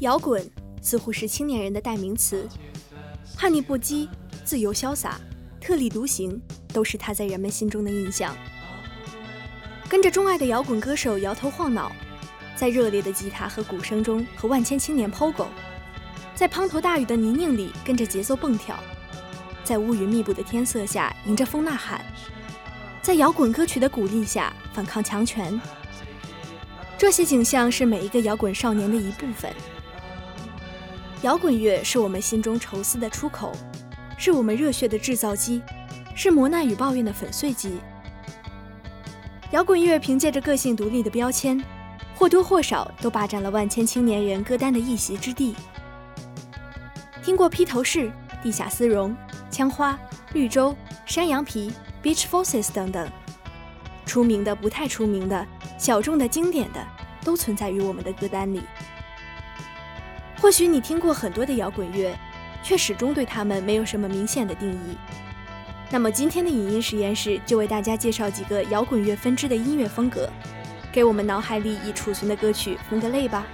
[0.00, 0.42] 摇滚
[0.80, 2.48] 似乎是青年人的代名词，
[3.36, 4.08] 叛逆不羁、
[4.44, 5.20] 自由潇洒、
[5.60, 6.40] 特立独行，
[6.72, 8.34] 都是他在人们心中的印象。
[9.90, 11.92] 跟着钟爱的摇滚歌手摇头晃脑，
[12.56, 15.46] 在热烈的吉他和鼓声中和万千青年 POGO，，
[16.34, 18.82] 在滂沱大雨的泥泞里跟着节奏蹦跳，
[19.62, 22.02] 在乌云密布的天色下迎着风呐喊，
[23.02, 25.60] 在摇滚歌曲的鼓励下反抗强权。
[26.96, 29.54] 这些景象是每一个摇滚少年的一部分。
[31.22, 33.52] 摇滚乐是我们心中愁思的出口，
[34.16, 35.60] 是我们热血的制造机，
[36.14, 37.78] 是磨难与抱怨的粉碎机。
[39.50, 41.62] 摇滚乐凭借着个性独立的标签，
[42.14, 45.54] 或多或少都霸占了万千青年人歌单的一席之地。
[47.22, 48.10] 听过披头士、
[48.42, 49.14] 地下丝绒、
[49.50, 49.98] 枪花、
[50.32, 50.74] 绿洲、
[51.04, 51.70] 山羊皮、
[52.02, 53.06] Beach Forces 等等，
[54.06, 55.46] 出名的、不太出名的、
[55.76, 56.82] 小众的、经典的，
[57.22, 58.62] 都存在于我们的歌单里。
[60.40, 62.18] 或许你听过很多的摇滚乐，
[62.62, 64.96] 却始终对他们没有什么明显的定义。
[65.90, 70.30] 那么今天的影音实验室就为大家介绍几个摇滚乐分支的音乐风格，
[70.90, 73.46] 给我们脑海里已储存的歌曲分个类吧。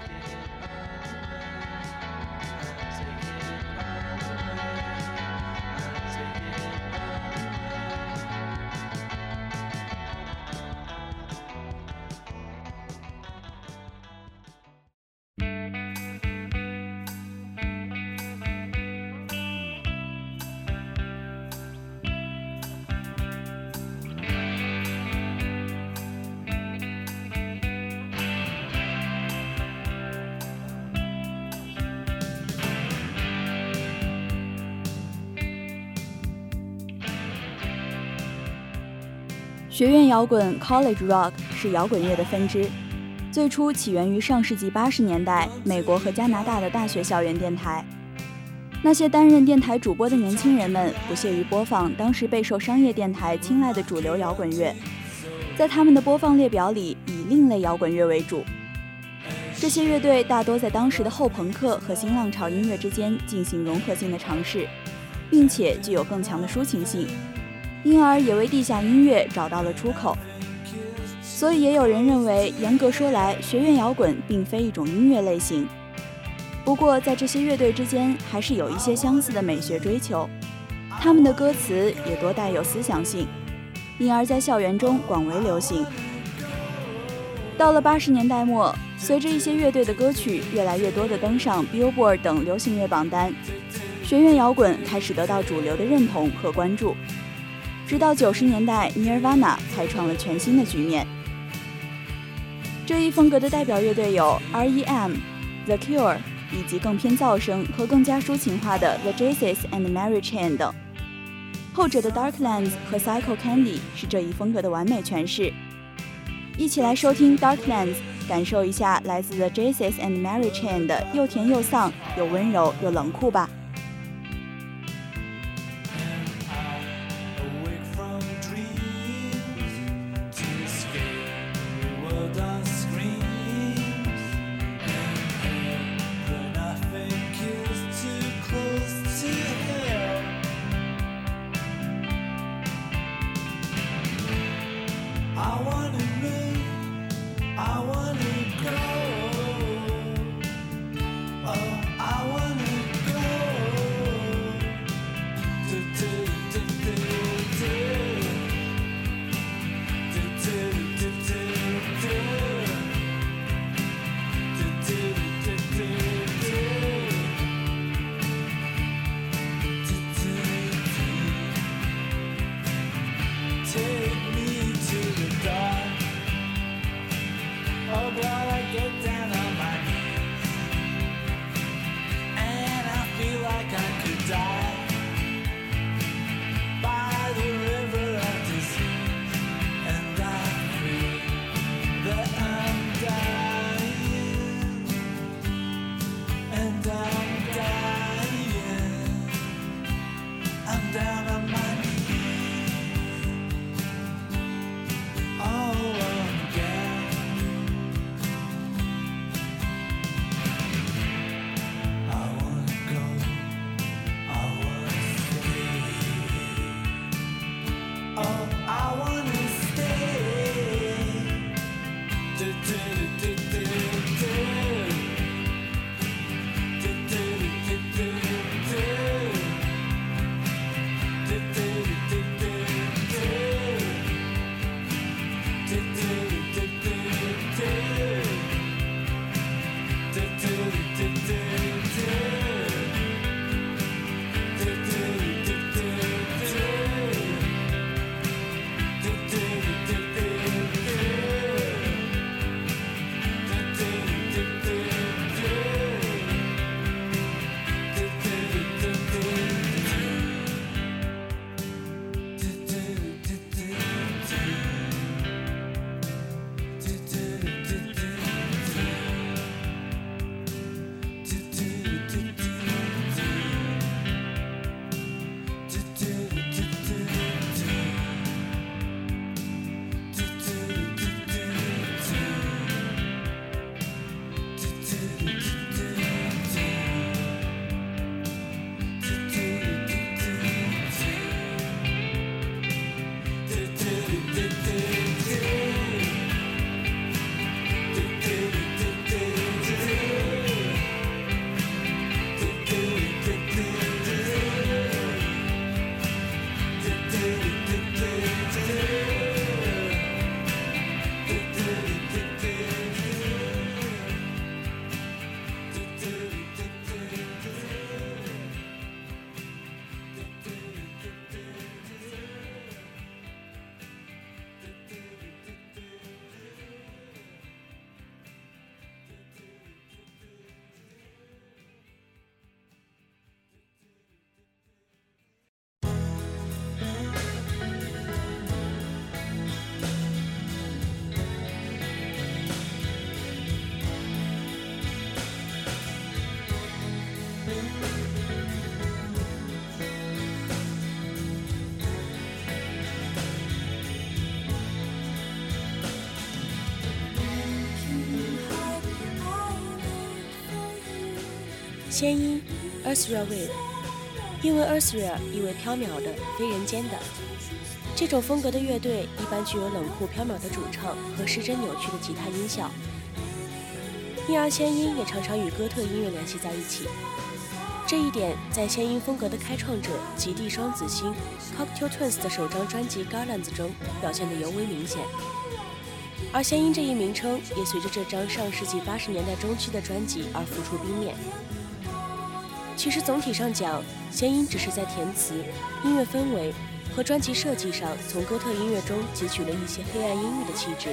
[39.77, 42.67] 学院摇滚 （College Rock） 是摇滚乐的分支，
[43.31, 47.85] 最初起源于上世纪八十年代美国和加拿大的大学校园电台。
[48.83, 54.75] 那些担任电台主播的年轻人们不屑于播放当时备受商业电台青睐的主流摇滚乐，
[55.59, 58.43] 在他们的播放列表里以另类摇滚乐为主。
[59.61, 64.67] 这些乐队大多在当时的后朋克和新浪潮音乐之间进行融合性的尝试，
[65.31, 67.07] 并且具有更强的抒情性。
[67.87, 70.19] 因而也为地下音乐找到了出口，
[71.23, 75.69] 所以也有人认为，严格说来，学院摇滚并非一种音乐类型。
[76.65, 80.29] 不过，在这些乐队之间，还是有一些相似的美学追求，
[81.01, 83.29] 他们的歌词也多带有思想性，
[84.01, 85.87] 因而，在校园中广为流行。
[87.57, 93.33] 到了八十年代末，随着一些乐队的歌曲越来越多地登上 Billboard 等流行乐榜单，
[94.03, 96.97] 学院摇滚开始得到主流的认同和关注。
[97.87, 101.07] 直到九十年代，Nirvana 开创了全新的局面。
[102.85, 105.13] 这一风格的代表乐队有 R.E.M、
[105.67, 106.19] The Cure，
[106.53, 110.75] 以及更偏噪声和更加抒情化的 The Jesus and Mary Chain 等。
[111.73, 115.53] 后者的 Darklands 和 Psycho Candy 是这一风格的完美诠释。
[116.59, 117.97] 一起来收听 Darklands，
[118.29, 123.49] 感受一下来自 The Jesus and Mary Chain 的又甜又丧、又温柔又冷酷吧。
[361.99, 362.43] 仙音
[362.85, 363.49] Earthra Wave，
[364.43, 366.99] 因为 Earthra 意为缥缈的、非人间的。
[367.97, 372.71] 这种风格的乐队一般具有冷酷缥缈的主唱和失真扭曲的吉他音效，
[374.29, 376.85] 因而仙音也常常与哥特音乐联系在一起。
[377.87, 379.89] 这一点在仙音风格的开创者
[380.19, 381.15] 极地双子星
[381.57, 383.71] Cocktail Twins 的首张专辑《Garlands》中
[384.03, 385.01] 表现得尤为明显。
[386.31, 391.15] 而仙音这一名称也随着这张上世纪八十年代中期的专辑而浮出冰面。
[392.77, 395.35] 其实总体上讲，弦音只是在填词、
[395.83, 396.53] 音乐氛围
[396.95, 400.91] 和专辑设计上从哥特音乐中汲取了一些黑暗阴郁的气质。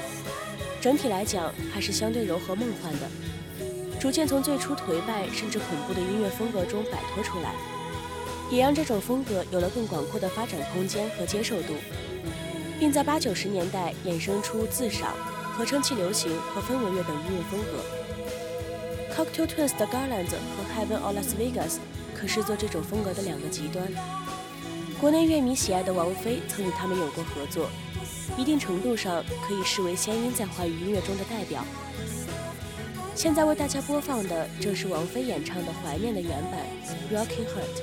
[0.82, 3.00] 整体来讲，还是相对柔和梦幻的，
[4.00, 7.54] 逐渐从最初颓败甚至恐怖的音乐风格中摆脱出来，
[8.50, 11.74] 也让这种风格有了更广阔的发展空间和接受度，
[12.80, 15.14] 并在八九十年代衍生出自赏。
[15.56, 17.86] 合成器流行和氛围乐等音乐风格
[19.16, 21.78] ，Cocktail Twins 的 Garlands 和 Heaven or Las Vegas
[22.16, 23.88] 可视作这种风格的两个极端。
[25.00, 27.70] 国内乐迷喜爱的王菲曾与他们有过合作，
[28.38, 31.66] 一定程度上可以视为仙音在华语音乐中的代表。
[33.14, 36.62] 现在为大家播放的正是王菲演唱的《怀念》的原版
[37.14, 37.80] 《Rocking Heart》。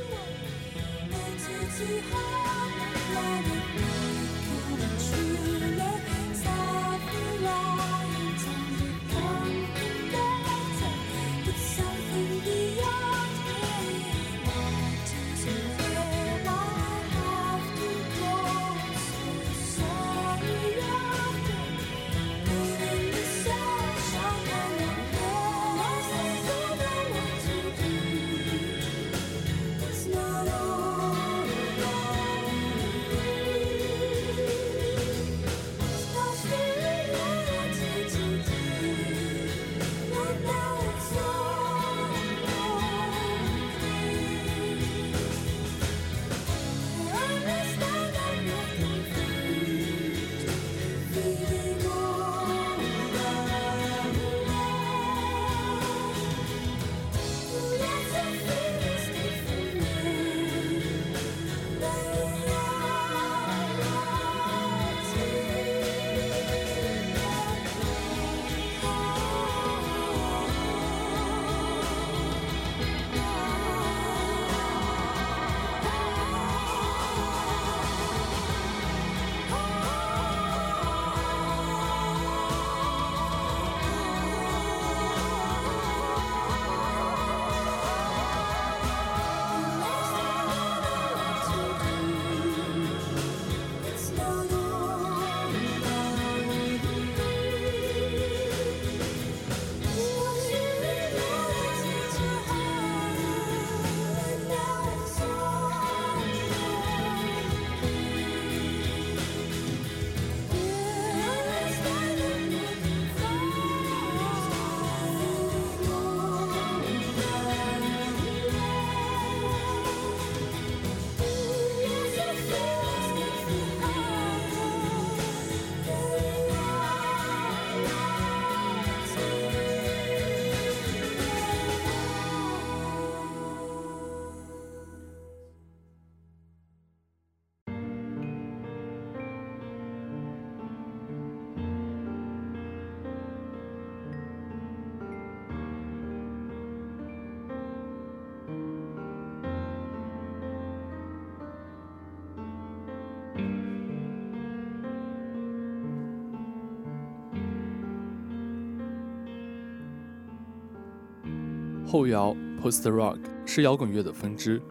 [161.91, 162.33] 后摇
[162.63, 164.63] （Post Rock） 是摇滚乐的分支，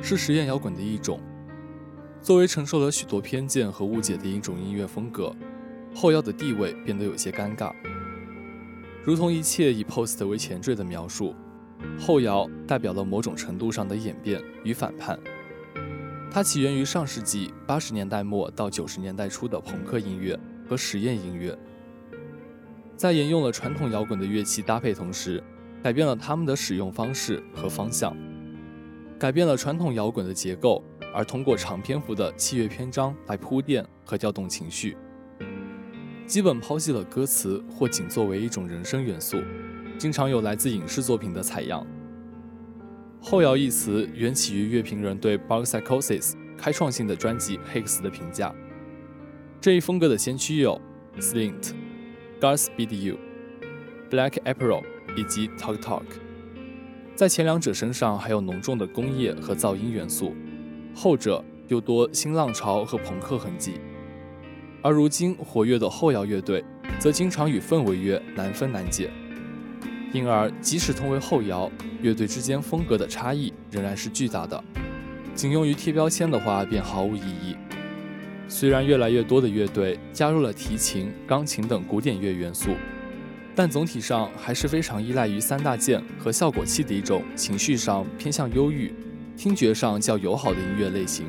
[0.00, 1.20] 是实验摇滚的一种。
[2.22, 5.36] 作为承受了许多偏见和误解的一种音乐风格，
[5.94, 7.74] 后摇的地位变得有些尴尬。
[9.04, 11.34] 如同一切以 Post 为前缀的描述，
[12.00, 15.20] 后摇代表了某种程度上的演变与反叛。
[16.30, 21.54] 它起源于上世纪八十年代末到九十年代初的朋克音乐和实验音乐，
[22.96, 25.44] 在沿用了传统摇滚的乐器搭配同时。
[25.82, 28.16] 改变了他们的使用方式和方向，
[29.18, 30.80] 改变了传统摇滚的结构，
[31.12, 34.96] 而通过长篇幅的器乐篇章来铺垫和调动情绪，
[36.24, 39.38] 基本抛弃了歌词或仅作为一种人声元素，
[39.98, 41.84] 经常有来自影视作品的采样。
[43.20, 48.54] 后摇一词缘起于乐评人对 Bug Psychosis 开创性的专辑《Hicks》的评价。
[49.60, 50.80] 这一风格的先驱有
[51.18, 51.72] Slint、
[52.40, 53.18] Godspeed You、
[54.08, 54.91] Black April。
[55.16, 56.02] 以及 Talk Talk，
[57.14, 60.34] 在前两者身上还有浓重的工业和噪音元素，
[60.94, 63.74] 后者又多新浪潮和朋克痕迹。
[64.82, 66.64] 而如今活跃的后摇乐队，
[66.98, 69.10] 则经常与氛围乐难分难解。
[70.12, 71.70] 因而，即使同为后摇，
[72.02, 74.62] 乐队之间风格的差异仍然是巨大的。
[75.34, 77.56] 仅用于贴标签的话，便毫无意义。
[78.48, 82.72] 虽然越来越多的乐队加入了提琴、钢琴等古典乐元素，
[83.54, 88.94] 但总体上还是非常依赖于三大件和效果器的一种情绪上偏向忧郁、
[89.36, 91.26] 听觉上较友好的音乐类型。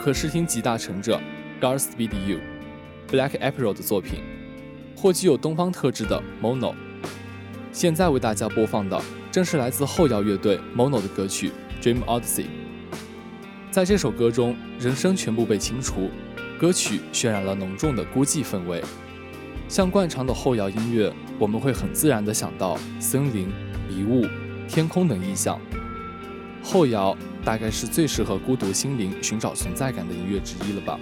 [0.00, 1.20] 可视听集大成者
[1.60, 2.38] Godspeed You、
[3.10, 4.20] Black April 的作品，
[4.96, 6.74] 或具有东方特质的 Mono。
[7.70, 9.00] 现在为大家播放的
[9.30, 11.52] 正是来自后摇乐队 Mono 的歌曲
[11.84, 12.44] 《Dream Odyssey》。
[13.70, 16.10] 在这首歌中，人声全部被清除，
[16.58, 18.82] 歌曲渲染了浓重的孤寂氛围。
[19.70, 23.46] 像惯常的后摇音乐，我们会很自然地想到森林、
[23.88, 24.26] 迷雾、
[24.68, 25.60] 天空等意象。
[26.60, 30.98] 后摇大概是最适合孤独心灵寻找存在感的音乐之一了吧。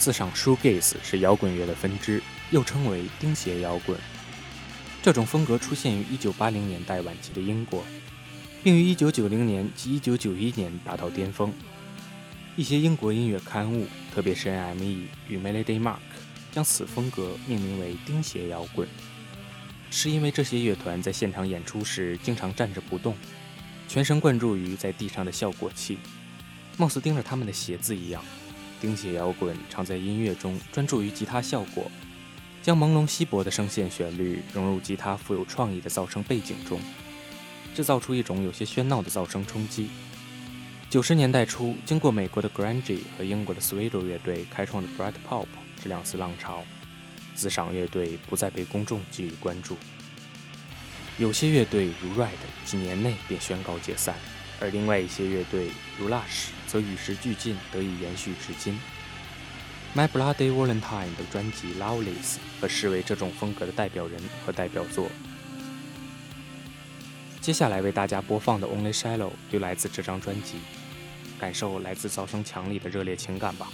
[0.00, 3.98] 自上 shoegaze 是摇滚乐的分支，又称为钉鞋摇滚。
[5.02, 7.84] 这种风格出现于1980年代晚期的英国，
[8.64, 11.52] 并于1990年及1991年达到巅峰。
[12.56, 15.98] 一些英国音乐刊物，特别是 NME 与 Melody Mark，
[16.50, 18.88] 将此风格命名为钉鞋摇滚，
[19.90, 23.14] 是因为这些乐团在现场演出时经常站着不动，
[23.86, 25.98] 全神贯注于在地上的效果器，
[26.78, 28.24] 貌似盯着他们的鞋子一样。
[28.80, 31.90] 钉鞋摇滚常在音乐中专注于吉他效果，
[32.62, 36.80] 将朦胧稀薄的声线旋律融入吉他富有创意的噪声背景中，
[37.74, 39.90] 制造出一种有些喧闹的噪声冲击。
[40.88, 45.46] 九十年代初，经过美国的 Grunge 和英国的 Sweeto 乐队开创的 b r i g h t pop
[45.82, 46.64] 这两次浪潮，
[47.34, 49.76] 自赏乐队不再被公众给予关注。
[51.18, 52.30] 有些乐队如 Red
[52.64, 54.14] 几年内便宣告解散。
[54.62, 58.78] 而另外一些乐队，如 Lush，则与时俱进，得以延续至今。
[59.92, 65.08] My Bloody Valentine 的专辑《Loveless》可视为这种风格的代表人和代表作。
[67.40, 70.58] 接下来为大家播放的《Only Shallow》就来自这张专辑，
[71.40, 73.66] 感受来自噪声墙里的热烈情感吧。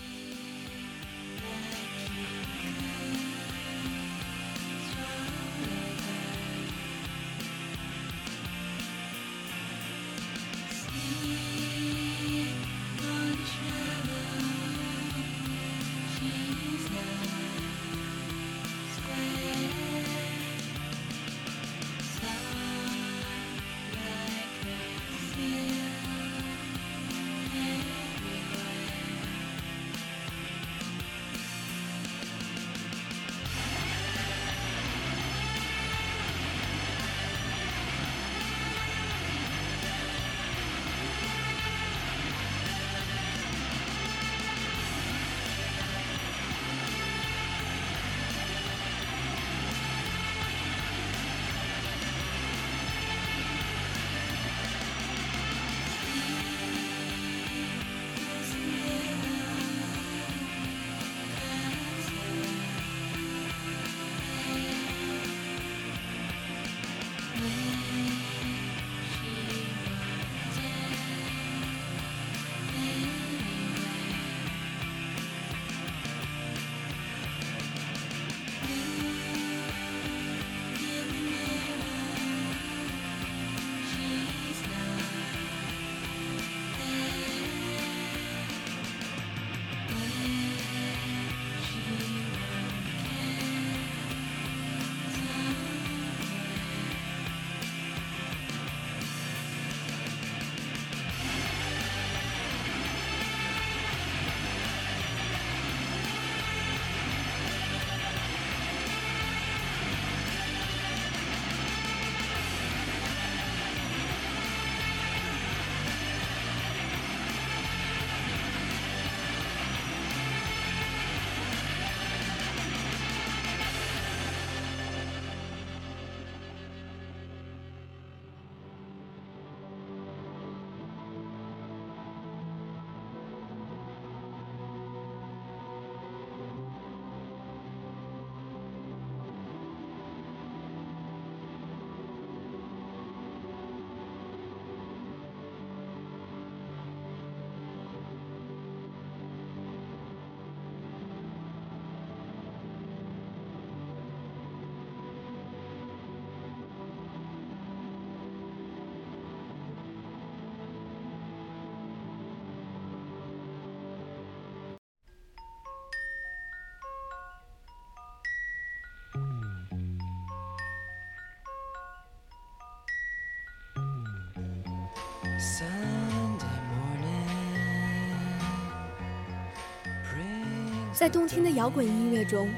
[180.93, 182.49] 在动听的摇滚音乐中，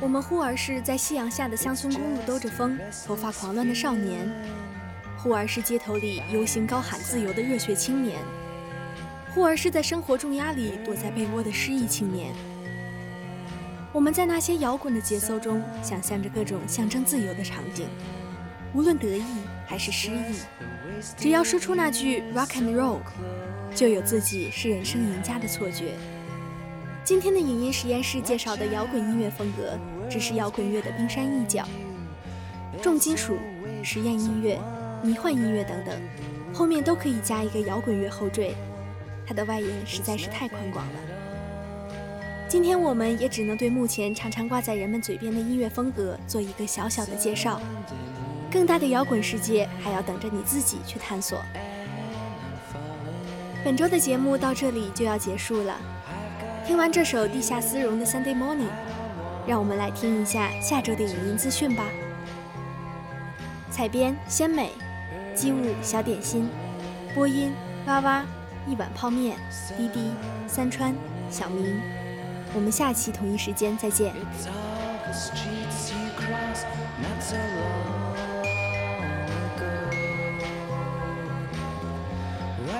[0.00, 4.26] 我们忽而是在夕阳下的乡村公路兜着风、头发狂乱的少年，
[5.18, 8.18] 忽而是街头里游行高喊自由的热血青年，
[9.34, 12.34] 忽而是在生活重压里躲在被窝的失意青年。
[13.92, 17.86] 我们在那些摇滚的节奏中，想象着各种象征自由的场景，
[18.72, 19.24] 无论得意
[19.66, 20.34] 还是失意，
[21.16, 23.00] 只要说出那句 “rock and roll”，
[23.74, 25.92] 就有自己是人生赢家的错觉。
[27.02, 31.66] 今天的影音实验室介绍的摇滚音乐风格，只是摇滚乐的冰山一角。
[32.82, 33.36] 重金属、
[33.82, 34.58] 实验音乐、
[35.02, 36.00] 迷幻音乐等等，
[36.52, 38.54] 后面都可以加一个摇滚乐后缀。
[39.26, 41.00] 它的外延实在是太宽广了。
[42.48, 47.60] 今天我们也只能对目前常常挂在人们嘴边的音乐风格做一个小小的介绍。
[48.54, 51.42] 更大的摇滚世界还要等着你自己去探索。
[53.64, 55.74] 本周的节目到这里就要结束了。
[56.64, 58.68] 听完这首地下丝绒的《Sunday Morning》，
[59.44, 61.84] 让我们来听一下下周的影音资讯吧。
[63.72, 64.70] 采编：鲜美，
[65.34, 66.48] 机务：小点心，
[67.12, 67.52] 播音：
[67.86, 68.24] 哇哇，
[68.68, 69.36] 一碗泡面，
[69.76, 70.12] 滴滴，
[70.46, 70.94] 三川，
[71.28, 71.80] 小明。
[72.54, 74.14] 我们下期同一时间再见。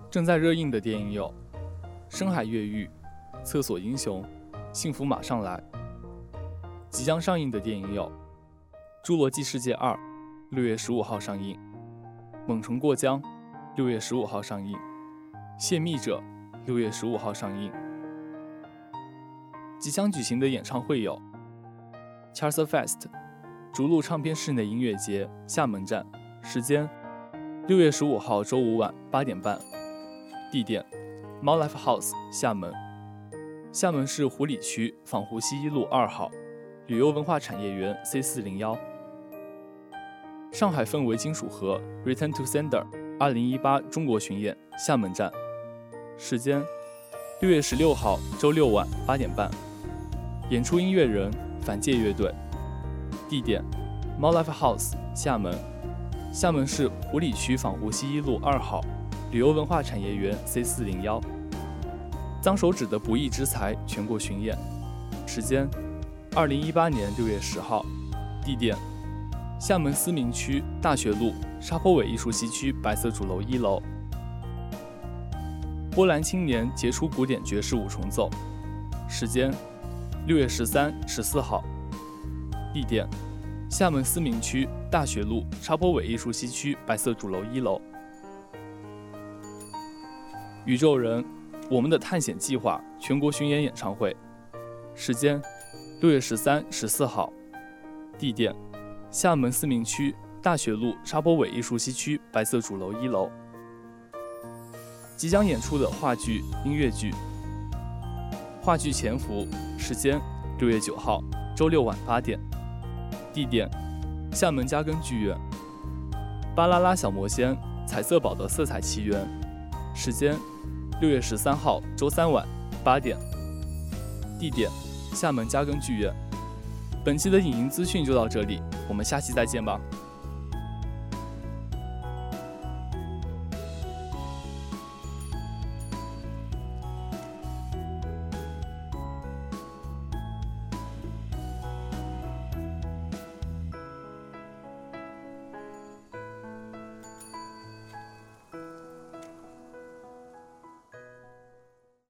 [0.09, 1.31] 正在热映的电影有
[2.09, 2.89] 《深海越狱》
[3.43, 4.23] 《厕所英雄》
[4.73, 5.61] 《幸福马上来》。
[6.89, 8.11] 即将上映的电影有
[9.05, 9.93] 《侏罗纪世界二》，
[10.49, 11.55] 六月十五号上映；
[12.47, 13.21] 《猛虫过江》，
[13.75, 14.75] 六月十五号上映；
[15.59, 16.17] 《泄密者》，
[16.65, 17.71] 六月十五号上映。
[19.77, 21.21] 即将举行的演唱会有
[22.33, 23.05] Charles Fest，
[23.71, 26.03] 逐鹿唱片室内音乐节厦门站，
[26.41, 26.89] 时间
[27.67, 29.59] 六月十五号周五晚八点半。
[30.51, 30.83] 地点：
[31.43, 32.73] 猫 Life House，厦门。
[33.71, 36.31] 厦门市湖里区仿湖西一路二号，
[36.87, 38.75] 旅游文化产业园 C 四零幺。
[40.51, 42.83] 上海氛围金属盒 Return to Sender，
[43.19, 45.31] 二零一八中国巡演厦门站，
[46.17, 46.63] 时间：
[47.41, 49.51] 六月十六号周六晚八点半。
[50.49, 51.31] 演出音乐人
[51.61, 52.33] 反界乐队。
[53.29, 53.63] 地点：
[54.17, 55.53] 猫 Life House，厦门。
[56.33, 58.81] 厦门市湖里区仿湖西一路二号。
[59.31, 61.21] 旅游文化产业园 C 四零幺，
[62.41, 64.57] 脏手指的不义之财全国巡演，
[65.27, 65.69] 时间：
[66.35, 67.85] 二零一八年六月十号，
[68.43, 68.75] 地点：
[69.61, 73.79] 厦门思明区大学路沙坡尾艺术西区白色主楼一楼。
[75.91, 78.31] 波兰青年杰出古典爵士五重奏，
[79.07, 79.53] 时间：
[80.25, 81.63] 六月十三、十四号，
[82.73, 83.07] 地点：
[83.69, 87.79] 厦门思明区大学路沙坡尾艺术西区白色主楼一楼。
[90.65, 91.23] 宇宙人，
[91.69, 94.15] 我们的探险计划全国巡演演唱会，
[94.93, 95.41] 时间
[96.01, 97.31] 六月十三、十四号，
[98.17, 98.53] 地点
[99.09, 103.29] 厦门思明区大学路沙坡尾艺术西区白色主楼一楼。
[105.15, 107.13] 即将演出的话剧、音乐剧，
[108.61, 109.45] 话剧《潜伏》，
[109.79, 110.19] 时间
[110.59, 111.23] 六月九号
[111.55, 112.39] 周六晚八点，
[113.33, 113.69] 地点
[114.31, 115.37] 厦门嘉庚剧院。
[116.55, 119.27] 巴啦啦小魔仙，彩色宝的色彩奇缘，
[119.99, 120.33] 时间。
[121.01, 122.47] 六月十三号周三晚
[122.83, 123.17] 八点，
[124.39, 124.69] 地点
[125.13, 126.13] 厦门嘉庚剧院。
[127.03, 129.79] 本期的影音资讯就到这里，我们下期再见吧。